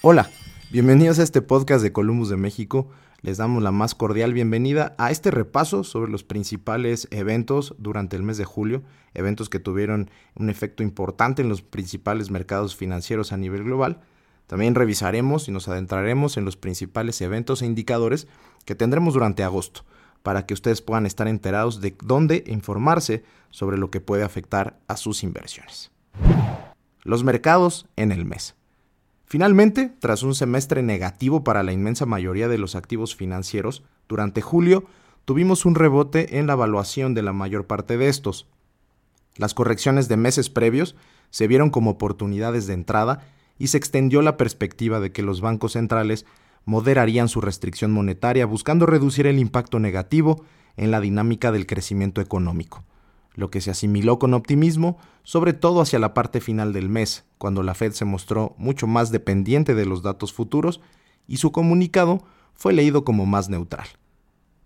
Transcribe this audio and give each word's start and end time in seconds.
Hola, 0.00 0.30
bienvenidos 0.70 1.18
a 1.18 1.24
este 1.24 1.42
podcast 1.42 1.82
de 1.82 1.90
Columbus 1.90 2.28
de 2.28 2.36
México. 2.36 2.88
Les 3.20 3.36
damos 3.36 3.64
la 3.64 3.72
más 3.72 3.96
cordial 3.96 4.32
bienvenida 4.32 4.94
a 4.96 5.10
este 5.10 5.32
repaso 5.32 5.82
sobre 5.82 6.08
los 6.12 6.22
principales 6.22 7.08
eventos 7.10 7.74
durante 7.78 8.14
el 8.14 8.22
mes 8.22 8.38
de 8.38 8.44
julio, 8.44 8.84
eventos 9.12 9.48
que 9.48 9.58
tuvieron 9.58 10.08
un 10.36 10.50
efecto 10.50 10.84
importante 10.84 11.42
en 11.42 11.48
los 11.48 11.62
principales 11.62 12.30
mercados 12.30 12.76
financieros 12.76 13.32
a 13.32 13.38
nivel 13.38 13.64
global. 13.64 13.98
También 14.46 14.76
revisaremos 14.76 15.48
y 15.48 15.50
nos 15.50 15.66
adentraremos 15.66 16.36
en 16.36 16.44
los 16.44 16.56
principales 16.56 17.20
eventos 17.20 17.62
e 17.62 17.66
indicadores 17.66 18.28
que 18.64 18.76
tendremos 18.76 19.14
durante 19.14 19.42
agosto, 19.42 19.84
para 20.22 20.46
que 20.46 20.54
ustedes 20.54 20.80
puedan 20.80 21.06
estar 21.06 21.26
enterados 21.26 21.80
de 21.80 21.96
dónde 22.04 22.44
informarse 22.46 23.24
sobre 23.50 23.78
lo 23.78 23.90
que 23.90 24.00
puede 24.00 24.22
afectar 24.22 24.78
a 24.86 24.96
sus 24.96 25.24
inversiones. 25.24 25.90
Los 27.02 27.24
mercados 27.24 27.88
en 27.96 28.12
el 28.12 28.24
mes. 28.24 28.54
Finalmente, 29.28 29.92
tras 30.00 30.22
un 30.22 30.34
semestre 30.34 30.82
negativo 30.82 31.44
para 31.44 31.62
la 31.62 31.72
inmensa 31.72 32.06
mayoría 32.06 32.48
de 32.48 32.56
los 32.56 32.74
activos 32.74 33.14
financieros, 33.14 33.82
durante 34.08 34.40
julio 34.40 34.84
tuvimos 35.26 35.66
un 35.66 35.74
rebote 35.74 36.38
en 36.38 36.46
la 36.46 36.54
evaluación 36.54 37.12
de 37.12 37.20
la 37.20 37.34
mayor 37.34 37.66
parte 37.66 37.98
de 37.98 38.08
estos. 38.08 38.46
Las 39.36 39.52
correcciones 39.52 40.08
de 40.08 40.16
meses 40.16 40.48
previos 40.48 40.96
se 41.28 41.46
vieron 41.46 41.68
como 41.68 41.90
oportunidades 41.90 42.66
de 42.66 42.72
entrada 42.72 43.20
y 43.58 43.66
se 43.66 43.76
extendió 43.76 44.22
la 44.22 44.38
perspectiva 44.38 44.98
de 44.98 45.12
que 45.12 45.22
los 45.22 45.42
bancos 45.42 45.72
centrales 45.72 46.24
moderarían 46.64 47.28
su 47.28 47.42
restricción 47.42 47.92
monetaria 47.92 48.46
buscando 48.46 48.86
reducir 48.86 49.26
el 49.26 49.38
impacto 49.38 49.78
negativo 49.78 50.42
en 50.78 50.90
la 50.90 51.00
dinámica 51.00 51.52
del 51.52 51.66
crecimiento 51.66 52.22
económico 52.22 52.82
lo 53.38 53.52
que 53.52 53.60
se 53.60 53.70
asimiló 53.70 54.18
con 54.18 54.34
optimismo, 54.34 54.98
sobre 55.22 55.52
todo 55.52 55.80
hacia 55.80 56.00
la 56.00 56.12
parte 56.12 56.40
final 56.40 56.72
del 56.72 56.88
mes, 56.88 57.24
cuando 57.38 57.62
la 57.62 57.74
Fed 57.74 57.92
se 57.92 58.04
mostró 58.04 58.56
mucho 58.58 58.88
más 58.88 59.12
dependiente 59.12 59.76
de 59.76 59.86
los 59.86 60.02
datos 60.02 60.32
futuros 60.32 60.80
y 61.28 61.36
su 61.36 61.52
comunicado 61.52 62.24
fue 62.52 62.72
leído 62.72 63.04
como 63.04 63.26
más 63.26 63.48
neutral. 63.48 63.86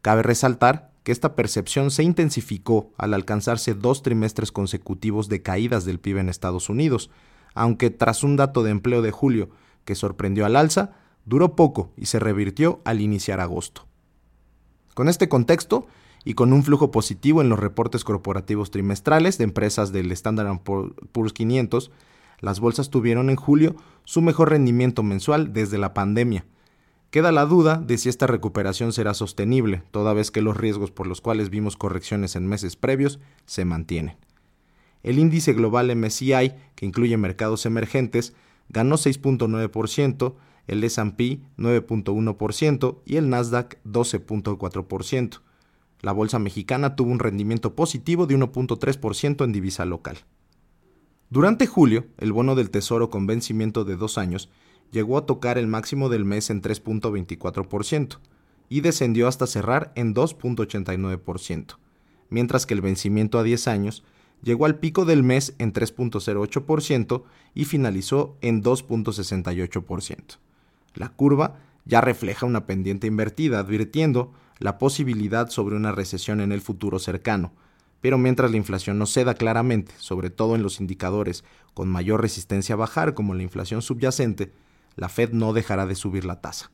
Cabe 0.01 0.23
resaltar 0.23 0.91
que 1.03 1.13
esta 1.13 1.37
percepción 1.37 1.91
se 1.91 2.03
intensificó 2.03 2.93
al 2.97 3.13
alcanzarse 3.13 3.75
dos 3.75 4.03
trimestres 4.03 4.51
consecutivos 4.53 5.29
de 5.29 5.43
caídas 5.43 5.85
del 5.85 6.01
PIB 6.01 6.19
en 6.19 6.31
Estados 6.31 6.71
Unidos, 6.71 7.11
aunque 7.53 7.91
tras 7.91 8.25
un 8.25 8.37
dato 8.37 8.63
de 8.63 8.71
empleo 8.71 9.03
de 9.03 9.11
julio 9.11 9.51
que 9.85 9.95
sorprendió 9.95 10.47
al 10.47 10.57
alza, 10.57 10.93
duró 11.27 11.57
poco 11.57 11.93
y 11.99 12.07
se 12.07 12.19
revirtió 12.19 12.81
al 12.87 13.03
iniciar 13.03 13.41
agosto. 13.41 13.87
Con 14.95 15.11
este 15.11 15.29
contexto, 15.29 15.87
y 16.25 16.35
con 16.35 16.53
un 16.53 16.63
flujo 16.63 16.91
positivo 16.91 17.41
en 17.41 17.49
los 17.49 17.59
reportes 17.59 18.05
corporativos 18.05 18.71
trimestrales 18.71 19.39
de 19.39 19.45
empresas 19.45 19.93
del 19.93 20.13
Standard 20.13 20.61
Poor's 20.61 21.33
500, 21.33 21.91
las 22.41 22.61
bolsas 22.61 22.91
tuvieron 22.91 23.31
en 23.31 23.37
julio 23.37 23.77
su 24.05 24.21
mejor 24.21 24.51
rendimiento 24.51 25.03
mensual 25.03 25.53
desde 25.53 25.79
la 25.79 25.95
pandemia. 25.95 26.45
Queda 27.11 27.31
la 27.31 27.45
duda 27.45 27.77
de 27.77 27.99
si 27.99 28.09
esta 28.09 28.27
recuperación 28.27 28.93
será 28.93 29.15
sostenible, 29.15 29.83
toda 29.91 30.15
vez 30.15 30.31
que 30.31 30.43
los 30.43 30.57
riesgos 30.57 30.91
por 30.91 31.07
los 31.07 31.21
cuales 31.21 31.51
vimos 31.51 31.77
correcciones 31.77 32.37
en 32.37 32.47
meses 32.47 32.75
previos 32.75 33.21
se 33.45 33.65
mantienen. 33.65 34.17
El 35.03 35.19
índice 35.19 35.53
global 35.53 35.95
MSCI, 35.95 36.55
que 36.75 36.87
incluye 36.87 37.17
mercados 37.17 37.67
emergentes, 37.67 38.35
ganó 38.69 38.97
6.9%, 38.97 40.35
el 40.69 40.85
S&P 40.85 41.41
9.1% 41.59 42.99
y 43.05 43.17
el 43.17 43.29
Nasdaq 43.29 43.79
12.4%. 43.85 45.41
La 46.03 46.13
bolsa 46.13 46.39
mexicana 46.39 46.97
tuvo 46.97 47.13
un 47.13 47.21
rendimiento 47.21 47.75
positivo 47.75 48.27
de 48.27 48.37
1.3% 48.37 49.45
en 49.45 49.53
divisa 49.53 49.85
local. 49.85 50.19
Durante 51.31 51.67
julio, 51.67 52.07
el 52.19 52.33
bono 52.33 52.55
del 52.55 52.71
Tesoro 52.71 53.09
con 53.09 53.27
vencimiento 53.27 53.85
de 53.85 53.97
dos 53.97 54.19
años 54.19 54.51
llegó 54.91 55.17
a 55.17 55.27
tocar 55.27 55.57
el 55.57 55.69
máximo 55.69 56.09
del 56.09 56.25
mes 56.25 56.51
en 56.51 56.61
3.24% 56.61 58.19
y 58.69 58.81
descendió 58.81 59.29
hasta 59.29 59.47
cerrar 59.47 59.93
en 59.95 60.15
2.89%, 60.15 61.77
mientras 62.31 62.67
que 62.67 62.75
el 62.75 62.81
vencimiento 62.81 63.39
a 63.39 63.43
10 63.45 63.69
años 63.69 64.05
llegó 64.43 64.67
al 64.67 64.79
pico 64.79 65.05
del 65.05 65.23
mes 65.23 65.55
en 65.59 65.73
3.08% 65.73 67.23
y 67.55 67.65
finalizó 67.65 68.37
en 68.41 68.63
2.68%. 68.63 70.39
La 70.95 71.11
curva 71.11 71.61
ya 71.85 72.01
refleja 72.01 72.47
una 72.47 72.67
pendiente 72.67 73.07
invertida, 73.07 73.61
advirtiendo 73.61 74.33
la 74.59 74.79
posibilidad 74.79 75.49
sobre 75.51 75.77
una 75.77 75.93
recesión 75.93 76.41
en 76.41 76.53
el 76.53 76.61
futuro 76.61 76.99
cercano, 76.99 77.53
pero 78.01 78.19
mientras 78.19 78.51
la 78.51 78.57
inflación 78.57 78.99
no 78.99 79.07
ceda 79.07 79.35
claramente, 79.35 79.95
sobre 79.99 80.31
todo 80.31 80.57
en 80.57 80.63
los 80.63 80.81
indicadores 80.81 81.45
con 81.75 81.89
mayor 81.89 82.21
resistencia 82.21 82.75
a 82.75 82.79
bajar 82.79 83.15
como 83.15 83.35
la 83.35 83.43
inflación 83.43 83.81
subyacente, 83.81 84.53
la 84.97 85.09
Fed 85.09 85.33
no 85.33 85.53
dejará 85.53 85.87
de 85.87 85.95
subir 85.95 86.25
la 86.25 86.41
tasa. 86.41 86.71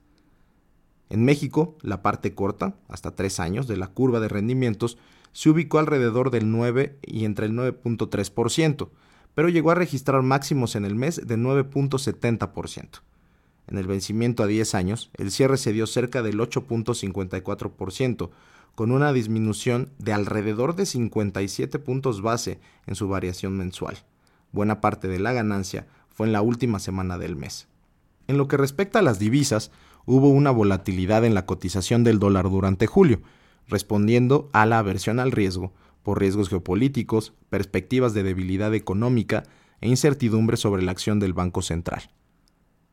En 1.10 1.24
México, 1.24 1.76
la 1.82 2.02
parte 2.02 2.34
corta, 2.34 2.74
hasta 2.88 3.14
tres 3.14 3.40
años, 3.40 3.66
de 3.66 3.76
la 3.76 3.88
curva 3.88 4.20
de 4.20 4.28
rendimientos 4.28 4.98
se 5.32 5.50
ubicó 5.50 5.78
alrededor 5.78 6.30
del 6.30 6.50
9 6.50 6.98
y 7.02 7.24
entre 7.24 7.46
el 7.46 7.52
9.3%, 7.52 8.88
pero 9.34 9.48
llegó 9.48 9.70
a 9.70 9.74
registrar 9.74 10.22
máximos 10.22 10.74
en 10.76 10.84
el 10.84 10.94
mes 10.94 11.26
de 11.26 11.36
9.70%. 11.38 13.02
En 13.68 13.76
el 13.78 13.86
vencimiento 13.86 14.42
a 14.42 14.46
10 14.46 14.74
años, 14.74 15.10
el 15.14 15.30
cierre 15.30 15.58
se 15.58 15.72
dio 15.72 15.86
cerca 15.86 16.22
del 16.22 16.38
8.54%, 16.38 18.30
con 18.74 18.92
una 18.92 19.12
disminución 19.12 19.90
de 19.98 20.12
alrededor 20.12 20.74
de 20.74 20.86
57 20.86 21.78
puntos 21.78 22.22
base 22.22 22.60
en 22.86 22.94
su 22.94 23.08
variación 23.08 23.56
mensual. 23.56 23.98
Buena 24.52 24.80
parte 24.80 25.08
de 25.08 25.18
la 25.18 25.32
ganancia 25.32 25.86
fue 26.08 26.26
en 26.26 26.32
la 26.32 26.42
última 26.42 26.78
semana 26.78 27.18
del 27.18 27.36
mes. 27.36 27.68
En 28.26 28.38
lo 28.38 28.48
que 28.48 28.56
respecta 28.56 29.00
a 29.00 29.02
las 29.02 29.18
divisas, 29.18 29.70
hubo 30.06 30.30
una 30.30 30.50
volatilidad 30.50 31.24
en 31.24 31.34
la 31.34 31.44
cotización 31.44 32.04
del 32.04 32.18
dólar 32.18 32.48
durante 32.48 32.86
julio, 32.86 33.20
respondiendo 33.66 34.48
a 34.52 34.64
la 34.64 34.78
aversión 34.78 35.20
al 35.20 35.32
riesgo 35.32 35.72
por 36.02 36.20
riesgos 36.20 36.48
geopolíticos, 36.48 37.34
perspectivas 37.50 38.14
de 38.14 38.22
debilidad 38.22 38.74
económica 38.74 39.44
e 39.82 39.88
incertidumbre 39.88 40.56
sobre 40.56 40.82
la 40.82 40.92
acción 40.92 41.20
del 41.20 41.34
Banco 41.34 41.60
Central. 41.60 42.10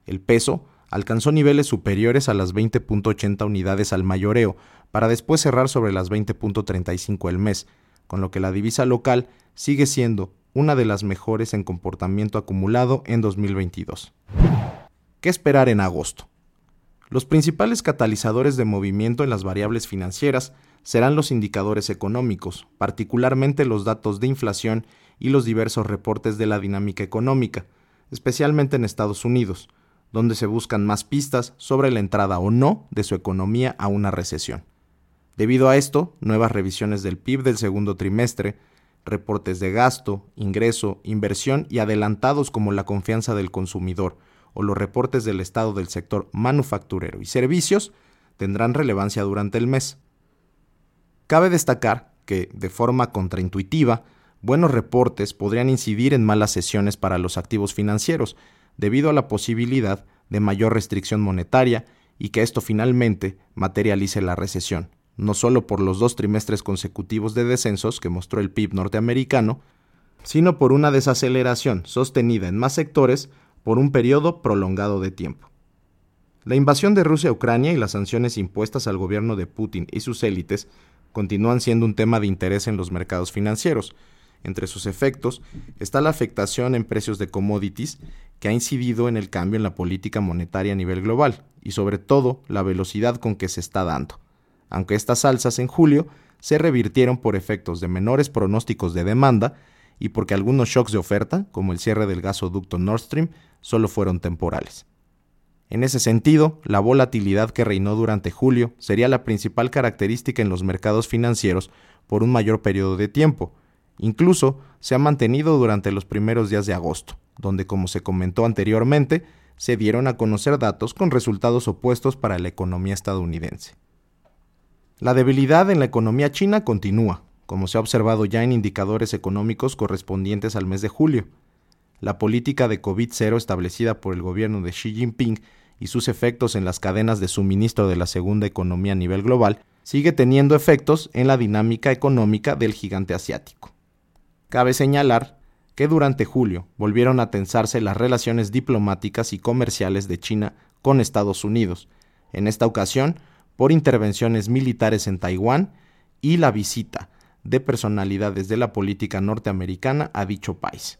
El 0.05 0.21
peso 0.21 0.65
alcanzó 0.91 1.31
niveles 1.31 1.67
superiores 1.67 2.29
a 2.29 2.33
las 2.33 2.53
20.80 2.53 3.45
unidades 3.45 3.93
al 3.93 4.03
mayoreo, 4.03 4.55
para 4.91 5.07
después 5.07 5.41
cerrar 5.41 5.67
sobre 5.67 5.91
las 5.91 6.09
20.35 6.09 7.29
el 7.29 7.37
mes, 7.37 7.67
con 8.07 8.21
lo 8.21 8.31
que 8.31 8.39
la 8.39 8.51
divisa 8.51 8.85
local 8.85 9.27
sigue 9.55 9.85
siendo 9.85 10.33
una 10.53 10.75
de 10.75 10.85
las 10.85 11.03
mejores 11.03 11.53
en 11.53 11.63
comportamiento 11.63 12.37
acumulado 12.37 13.03
en 13.05 13.21
2022. 13.21 14.13
¿Qué 15.19 15.29
esperar 15.29 15.69
en 15.69 15.81
agosto? 15.81 16.29
Los 17.09 17.25
principales 17.25 17.83
catalizadores 17.83 18.55
de 18.55 18.65
movimiento 18.65 19.23
en 19.23 19.29
las 19.29 19.43
variables 19.43 19.87
financieras 19.87 20.53
serán 20.83 21.15
los 21.15 21.31
indicadores 21.31 21.89
económicos, 21.89 22.67
particularmente 22.77 23.65
los 23.65 23.85
datos 23.85 24.19
de 24.19 24.27
inflación 24.27 24.85
y 25.19 25.29
los 25.29 25.45
diversos 25.45 25.85
reportes 25.85 26.37
de 26.37 26.45
la 26.45 26.59
dinámica 26.59 27.03
económica, 27.03 27.65
especialmente 28.11 28.75
en 28.75 28.85
Estados 28.85 29.25
Unidos, 29.25 29.67
donde 30.15 30.35
se 30.35 30.45
buscan 30.45 30.85
más 30.85 31.03
pistas 31.03 31.53
sobre 31.57 31.91
la 31.91 31.99
entrada 31.99 32.39
o 32.39 32.49
no 32.49 32.87
de 32.89 33.03
su 33.03 33.15
economía 33.15 33.75
a 33.77 33.87
una 33.87 34.11
recesión. 34.11 34.63
Debido 35.35 35.67
a 35.67 35.75
esto, 35.75 36.15
nuevas 36.21 36.53
revisiones 36.53 37.03
del 37.03 37.17
PIB 37.17 37.43
del 37.43 37.57
segundo 37.57 37.97
trimestre, 37.97 38.57
reportes 39.03 39.59
de 39.59 39.73
gasto, 39.73 40.25
ingreso, 40.37 41.01
inversión 41.03 41.67
y 41.69 41.79
adelantados 41.79 42.49
como 42.49 42.71
la 42.71 42.85
confianza 42.85 43.35
del 43.35 43.51
consumidor 43.51 44.17
o 44.53 44.63
los 44.63 44.77
reportes 44.77 45.25
del 45.25 45.41
estado 45.41 45.73
del 45.73 45.89
sector 45.89 46.29
manufacturero 46.31 47.21
y 47.21 47.25
servicios 47.25 47.91
tendrán 48.37 48.73
relevancia 48.73 49.23
durante 49.23 49.57
el 49.57 49.67
mes. 49.67 49.97
Cabe 51.27 51.49
destacar 51.49 52.13
que, 52.23 52.47
de 52.53 52.69
forma 52.69 53.11
contraintuitiva, 53.11 54.05
buenos 54.41 54.71
reportes 54.71 55.33
podrían 55.33 55.69
incidir 55.69 56.13
en 56.13 56.23
malas 56.23 56.51
sesiones 56.51 56.95
para 56.95 57.17
los 57.17 57.37
activos 57.37 57.73
financieros, 57.73 58.37
debido 58.77 59.09
a 59.09 59.13
la 59.13 59.27
posibilidad 59.27 60.05
de 60.29 60.39
mayor 60.39 60.73
restricción 60.73 61.21
monetaria 61.21 61.85
y 62.17 62.29
que 62.29 62.41
esto 62.41 62.61
finalmente 62.61 63.37
materialice 63.53 64.21
la 64.21 64.35
recesión, 64.35 64.89
no 65.17 65.33
solo 65.33 65.67
por 65.67 65.79
los 65.79 65.99
dos 65.99 66.15
trimestres 66.15 66.63
consecutivos 66.63 67.33
de 67.33 67.43
descensos 67.43 67.99
que 67.99 68.09
mostró 68.09 68.41
el 68.41 68.51
PIB 68.51 68.73
norteamericano, 68.73 69.61
sino 70.23 70.57
por 70.57 70.73
una 70.73 70.91
desaceleración 70.91 71.83
sostenida 71.85 72.47
en 72.47 72.57
más 72.57 72.73
sectores 72.73 73.29
por 73.63 73.77
un 73.77 73.91
periodo 73.91 74.41
prolongado 74.41 74.99
de 74.99 75.11
tiempo. 75.11 75.49
La 76.43 76.55
invasión 76.55 76.93
de 76.93 77.03
Rusia 77.03 77.29
a 77.29 77.33
Ucrania 77.33 77.73
y 77.73 77.77
las 77.77 77.91
sanciones 77.91 78.37
impuestas 78.37 78.87
al 78.87 78.97
gobierno 78.97 79.35
de 79.35 79.47
Putin 79.47 79.87
y 79.91 80.01
sus 80.01 80.23
élites 80.23 80.67
continúan 81.11 81.61
siendo 81.61 81.85
un 81.85 81.95
tema 81.95 82.19
de 82.19 82.27
interés 82.27 82.67
en 82.67 82.77
los 82.77 82.91
mercados 82.91 83.31
financieros, 83.31 83.95
entre 84.45 84.67
sus 84.67 84.85
efectos 84.85 85.41
está 85.79 86.01
la 86.01 86.11
afectación 86.11 86.75
en 86.75 86.83
precios 86.83 87.17
de 87.17 87.27
commodities 87.27 87.97
que 88.39 88.47
ha 88.47 88.51
incidido 88.51 89.07
en 89.07 89.17
el 89.17 89.29
cambio 89.29 89.57
en 89.57 89.63
la 89.63 89.75
política 89.75 90.21
monetaria 90.21 90.73
a 90.73 90.75
nivel 90.75 91.01
global 91.01 91.43
y 91.61 91.71
sobre 91.71 91.97
todo 91.97 92.41
la 92.47 92.63
velocidad 92.63 93.15
con 93.17 93.35
que 93.35 93.49
se 93.49 93.59
está 93.59 93.83
dando. 93.83 94.19
Aunque 94.69 94.95
estas 94.95 95.25
alzas 95.25 95.59
en 95.59 95.67
julio 95.67 96.07
se 96.39 96.57
revirtieron 96.57 97.17
por 97.17 97.35
efectos 97.35 97.79
de 97.79 97.87
menores 97.87 98.29
pronósticos 98.29 98.93
de 98.93 99.03
demanda 99.03 99.55
y 99.99 100.09
porque 100.09 100.33
algunos 100.33 100.69
shocks 100.69 100.91
de 100.91 100.97
oferta, 100.97 101.47
como 101.51 101.71
el 101.71 101.79
cierre 101.79 102.05
del 102.05 102.21
gasoducto 102.21 102.77
Nord 102.77 102.99
Stream, 102.99 103.29
solo 103.61 103.87
fueron 103.87 104.19
temporales. 104.19 104.85
En 105.69 105.83
ese 105.83 105.99
sentido, 105.99 106.61
la 106.63 106.79
volatilidad 106.79 107.49
que 107.49 107.63
reinó 107.63 107.95
durante 107.95 108.29
julio 108.29 108.73
sería 108.77 109.07
la 109.07 109.23
principal 109.23 109.71
característica 109.71 110.41
en 110.41 110.49
los 110.49 110.63
mercados 110.63 111.07
financieros 111.07 111.71
por 112.05 112.21
un 112.21 112.31
mayor 112.31 112.61
periodo 112.61 112.97
de 112.97 113.07
tiempo. 113.07 113.55
Incluso 113.97 114.59
se 114.79 114.93
ha 114.93 114.99
mantenido 114.99 115.57
durante 115.57 115.91
los 115.91 116.05
primeros 116.05 116.49
días 116.49 116.67
de 116.67 116.73
agosto, 116.73 117.17
donde, 117.37 117.67
como 117.67 117.87
se 117.87 118.01
comentó 118.01 118.45
anteriormente, 118.45 119.23
se 119.57 119.77
dieron 119.77 120.07
a 120.07 120.17
conocer 120.17 120.59
datos 120.59 120.93
con 120.93 121.11
resultados 121.11 121.67
opuestos 121.67 122.15
para 122.15 122.39
la 122.39 122.47
economía 122.47 122.93
estadounidense. 122.93 123.75
La 124.99 125.13
debilidad 125.13 125.69
en 125.71 125.79
la 125.79 125.85
economía 125.85 126.31
china 126.31 126.63
continúa, 126.63 127.23
como 127.45 127.67
se 127.67 127.77
ha 127.77 127.81
observado 127.81 128.25
ya 128.25 128.43
en 128.43 128.51
indicadores 128.51 129.13
económicos 129.13 129.75
correspondientes 129.75 130.55
al 130.55 130.65
mes 130.65 130.81
de 130.81 130.89
julio. 130.89 131.27
La 131.99 132.17
política 132.17 132.67
de 132.67 132.81
COVID-0 132.81 133.37
establecida 133.37 134.01
por 134.01 134.13
el 134.13 134.21
gobierno 134.21 134.61
de 134.61 134.71
Xi 134.71 134.93
Jinping 134.93 135.41
y 135.79 135.87
sus 135.87 136.07
efectos 136.07 136.55
en 136.55 136.65
las 136.65 136.79
cadenas 136.79 137.19
de 137.19 137.27
suministro 137.27 137.87
de 137.87 137.95
la 137.95 138.07
segunda 138.07 138.47
economía 138.47 138.93
a 138.93 138.95
nivel 138.95 139.21
global 139.21 139.59
sigue 139.83 140.11
teniendo 140.11 140.55
efectos 140.55 141.09
en 141.13 141.27
la 141.27 141.37
dinámica 141.37 141.91
económica 141.91 142.55
del 142.55 142.73
gigante 142.73 143.13
asiático. 143.13 143.73
Cabe 144.49 144.73
señalar 144.73 145.34
que 145.75 145.87
durante 145.87 146.25
julio 146.25 146.67
volvieron 146.77 147.19
a 147.19 147.29
tensarse 147.29 147.81
las 147.81 147.97
relaciones 147.97 148.51
diplomáticas 148.51 149.33
y 149.33 149.39
comerciales 149.39 150.07
de 150.07 150.17
China 150.17 150.53
con 150.81 151.01
Estados 151.01 151.43
Unidos, 151.43 151.89
en 152.33 152.47
esta 152.47 152.65
ocasión 152.65 153.19
por 153.55 153.71
intervenciones 153.71 154.49
militares 154.49 155.07
en 155.07 155.19
Taiwán 155.19 155.73
y 156.21 156.37
la 156.37 156.51
visita 156.51 157.09
de 157.43 157.59
personalidades 157.59 158.47
de 158.47 158.57
la 158.57 158.73
política 158.73 159.21
norteamericana 159.21 160.11
a 160.13 160.25
dicho 160.25 160.55
país. 160.55 160.99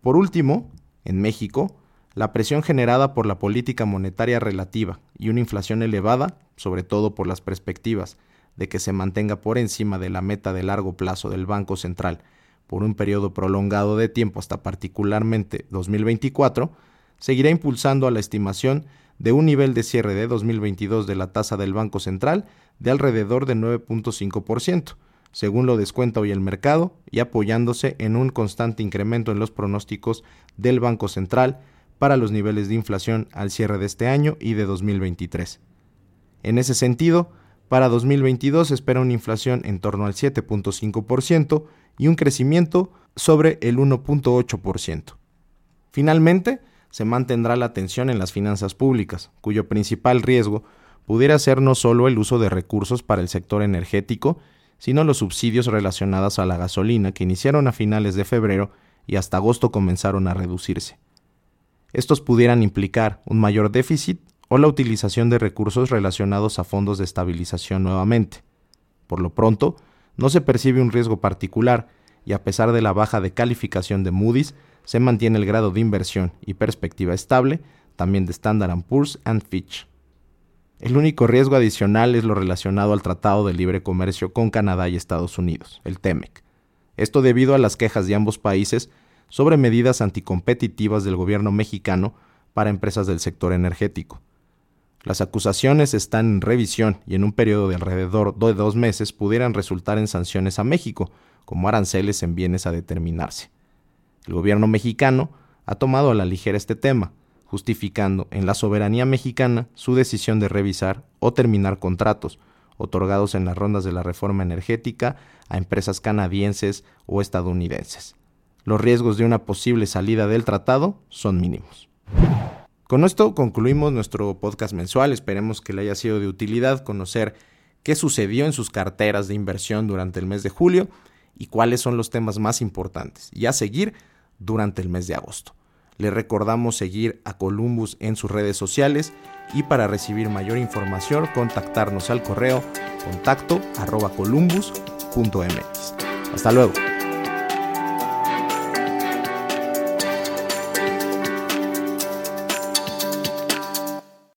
Por 0.00 0.16
último, 0.16 0.70
en 1.04 1.20
México, 1.20 1.76
la 2.14 2.32
presión 2.32 2.62
generada 2.62 3.14
por 3.14 3.26
la 3.26 3.38
política 3.38 3.84
monetaria 3.84 4.40
relativa 4.40 5.00
y 5.16 5.28
una 5.28 5.40
inflación 5.40 5.82
elevada, 5.82 6.38
sobre 6.56 6.82
todo 6.82 7.14
por 7.14 7.26
las 7.26 7.40
perspectivas 7.40 8.18
de 8.56 8.68
que 8.68 8.80
se 8.80 8.92
mantenga 8.92 9.40
por 9.40 9.56
encima 9.56 9.98
de 9.98 10.10
la 10.10 10.20
meta 10.20 10.52
de 10.52 10.64
largo 10.64 10.96
plazo 10.96 11.30
del 11.30 11.46
Banco 11.46 11.76
Central 11.76 12.22
por 12.68 12.84
un 12.84 12.94
periodo 12.94 13.34
prolongado 13.34 13.96
de 13.96 14.08
tiempo 14.08 14.38
hasta 14.38 14.62
particularmente 14.62 15.66
2024, 15.70 16.70
seguirá 17.18 17.50
impulsando 17.50 18.06
a 18.06 18.12
la 18.12 18.20
estimación 18.20 18.86
de 19.18 19.32
un 19.32 19.46
nivel 19.46 19.74
de 19.74 19.82
cierre 19.82 20.14
de 20.14 20.28
2022 20.28 21.08
de 21.08 21.16
la 21.16 21.32
tasa 21.32 21.56
del 21.56 21.74
Banco 21.74 21.98
Central 21.98 22.44
de 22.78 22.92
alrededor 22.92 23.46
de 23.46 23.56
9.5%, 23.56 24.94
según 25.32 25.66
lo 25.66 25.76
descuenta 25.76 26.20
hoy 26.20 26.30
el 26.30 26.40
mercado, 26.40 26.94
y 27.10 27.18
apoyándose 27.18 27.96
en 27.98 28.14
un 28.14 28.28
constante 28.28 28.82
incremento 28.82 29.32
en 29.32 29.40
los 29.40 29.50
pronósticos 29.50 30.22
del 30.56 30.78
Banco 30.78 31.08
Central 31.08 31.58
para 31.98 32.16
los 32.16 32.30
niveles 32.30 32.68
de 32.68 32.74
inflación 32.74 33.28
al 33.32 33.50
cierre 33.50 33.78
de 33.78 33.86
este 33.86 34.06
año 34.06 34.36
y 34.40 34.54
de 34.54 34.66
2023. 34.66 35.60
En 36.44 36.58
ese 36.58 36.74
sentido, 36.74 37.32
para 37.68 37.88
2022 37.88 38.68
se 38.68 38.74
espera 38.74 39.00
una 39.00 39.12
inflación 39.12 39.62
en 39.64 39.78
torno 39.78 40.06
al 40.06 40.14
7.5% 40.14 41.64
y 41.98 42.08
un 42.08 42.14
crecimiento 42.14 42.90
sobre 43.16 43.58
el 43.60 43.78
1.8%. 43.78 45.14
Finalmente, 45.90 46.60
se 46.90 47.04
mantendrá 47.04 47.56
la 47.56 47.66
atención 47.66 48.10
en 48.10 48.18
las 48.18 48.32
finanzas 48.32 48.74
públicas, 48.74 49.30
cuyo 49.40 49.68
principal 49.68 50.22
riesgo 50.22 50.64
pudiera 51.06 51.38
ser 51.38 51.60
no 51.60 51.74
solo 51.74 52.08
el 52.08 52.18
uso 52.18 52.38
de 52.38 52.48
recursos 52.48 53.02
para 53.02 53.22
el 53.22 53.28
sector 53.28 53.62
energético, 53.62 54.38
sino 54.78 55.04
los 55.04 55.18
subsidios 55.18 55.66
relacionados 55.66 56.38
a 56.38 56.46
la 56.46 56.56
gasolina 56.56 57.12
que 57.12 57.24
iniciaron 57.24 57.66
a 57.66 57.72
finales 57.72 58.14
de 58.14 58.24
febrero 58.24 58.70
y 59.06 59.16
hasta 59.16 59.38
agosto 59.38 59.72
comenzaron 59.72 60.28
a 60.28 60.34
reducirse. 60.34 60.98
Estos 61.92 62.20
pudieran 62.20 62.62
implicar 62.62 63.22
un 63.24 63.40
mayor 63.40 63.70
déficit 63.70 64.20
o 64.48 64.58
la 64.58 64.66
utilización 64.66 65.30
de 65.30 65.38
recursos 65.38 65.90
relacionados 65.90 66.58
a 66.58 66.64
fondos 66.64 66.98
de 66.98 67.04
estabilización 67.04 67.82
nuevamente. 67.82 68.42
Por 69.06 69.20
lo 69.20 69.30
pronto, 69.30 69.76
no 70.16 70.30
se 70.30 70.40
percibe 70.40 70.82
un 70.82 70.90
riesgo 70.90 71.20
particular 71.20 71.88
y 72.24 72.32
a 72.32 72.42
pesar 72.42 72.72
de 72.72 72.82
la 72.82 72.92
baja 72.92 73.20
de 73.20 73.32
calificación 73.32 74.04
de 74.04 74.10
Moody's, 74.10 74.54
se 74.84 75.00
mantiene 75.00 75.38
el 75.38 75.46
grado 75.46 75.70
de 75.70 75.80
inversión 75.80 76.32
y 76.44 76.54
perspectiva 76.54 77.14
estable, 77.14 77.60
también 77.96 78.26
de 78.26 78.32
Standard 78.32 78.82
Poor's 78.84 79.18
and 79.24 79.42
Fitch. 79.46 79.86
El 80.80 80.96
único 80.96 81.26
riesgo 81.26 81.56
adicional 81.56 82.14
es 82.14 82.24
lo 82.24 82.34
relacionado 82.34 82.92
al 82.92 83.02
Tratado 83.02 83.46
de 83.46 83.52
Libre 83.52 83.82
Comercio 83.82 84.32
con 84.32 84.50
Canadá 84.50 84.88
y 84.88 84.96
Estados 84.96 85.36
Unidos, 85.36 85.82
el 85.84 85.98
TEMEC. 85.98 86.42
Esto 86.96 87.20
debido 87.20 87.54
a 87.54 87.58
las 87.58 87.76
quejas 87.76 88.06
de 88.06 88.14
ambos 88.14 88.38
países 88.38 88.88
sobre 89.28 89.56
medidas 89.56 90.00
anticompetitivas 90.00 91.04
del 91.04 91.16
gobierno 91.16 91.52
mexicano 91.52 92.14
para 92.54 92.70
empresas 92.70 93.06
del 93.06 93.20
sector 93.20 93.52
energético. 93.52 94.20
Las 95.08 95.22
acusaciones 95.22 95.94
están 95.94 96.26
en 96.26 96.40
revisión 96.42 96.98
y 97.06 97.14
en 97.14 97.24
un 97.24 97.32
periodo 97.32 97.66
de 97.66 97.76
alrededor 97.76 98.36
de 98.36 98.52
dos 98.52 98.76
meses 98.76 99.14
pudieran 99.14 99.54
resultar 99.54 99.96
en 99.96 100.06
sanciones 100.06 100.58
a 100.58 100.64
México, 100.64 101.10
como 101.46 101.66
aranceles 101.66 102.22
en 102.22 102.34
bienes 102.34 102.66
a 102.66 102.72
determinarse. 102.72 103.48
El 104.26 104.34
gobierno 104.34 104.66
mexicano 104.66 105.30
ha 105.64 105.76
tomado 105.76 106.10
a 106.10 106.14
la 106.14 106.26
ligera 106.26 106.58
este 106.58 106.76
tema, 106.76 107.12
justificando 107.46 108.28
en 108.30 108.44
la 108.44 108.52
soberanía 108.52 109.06
mexicana 109.06 109.68
su 109.72 109.94
decisión 109.94 110.40
de 110.40 110.48
revisar 110.48 111.06
o 111.20 111.32
terminar 111.32 111.78
contratos 111.78 112.38
otorgados 112.76 113.34
en 113.34 113.46
las 113.46 113.56
rondas 113.56 113.84
de 113.84 113.92
la 113.92 114.02
reforma 114.02 114.42
energética 114.42 115.16
a 115.48 115.56
empresas 115.56 116.02
canadienses 116.02 116.84
o 117.06 117.22
estadounidenses. 117.22 118.14
Los 118.64 118.78
riesgos 118.78 119.16
de 119.16 119.24
una 119.24 119.46
posible 119.46 119.86
salida 119.86 120.26
del 120.26 120.44
tratado 120.44 120.98
son 121.08 121.40
mínimos. 121.40 121.88
Con 122.88 123.04
esto 123.04 123.34
concluimos 123.34 123.92
nuestro 123.92 124.38
podcast 124.40 124.72
mensual. 124.72 125.12
Esperemos 125.12 125.60
que 125.60 125.74
le 125.74 125.82
haya 125.82 125.94
sido 125.94 126.20
de 126.20 126.26
utilidad 126.26 126.84
conocer 126.84 127.34
qué 127.82 127.94
sucedió 127.94 128.46
en 128.46 128.54
sus 128.54 128.70
carteras 128.70 129.28
de 129.28 129.34
inversión 129.34 129.86
durante 129.86 130.20
el 130.20 130.26
mes 130.26 130.42
de 130.42 130.48
julio 130.48 130.88
y 131.36 131.48
cuáles 131.48 131.82
son 131.82 131.98
los 131.98 132.08
temas 132.08 132.38
más 132.38 132.62
importantes 132.62 133.28
y 133.34 133.44
a 133.44 133.52
seguir 133.52 133.92
durante 134.38 134.80
el 134.80 134.88
mes 134.88 135.06
de 135.06 135.14
agosto. 135.16 135.54
Le 135.98 136.10
recordamos 136.10 136.78
seguir 136.78 137.20
a 137.26 137.36
Columbus 137.36 137.98
en 138.00 138.16
sus 138.16 138.30
redes 138.30 138.56
sociales 138.56 139.12
y 139.52 139.64
para 139.64 139.86
recibir 139.86 140.30
mayor 140.30 140.56
información 140.56 141.28
contactarnos 141.34 142.08
al 142.08 142.22
correo 142.22 142.64
contacto 143.04 143.60
arroba 143.76 144.08
columbus.mx. 144.08 145.94
Hasta 146.32 146.52
luego. 146.52 146.72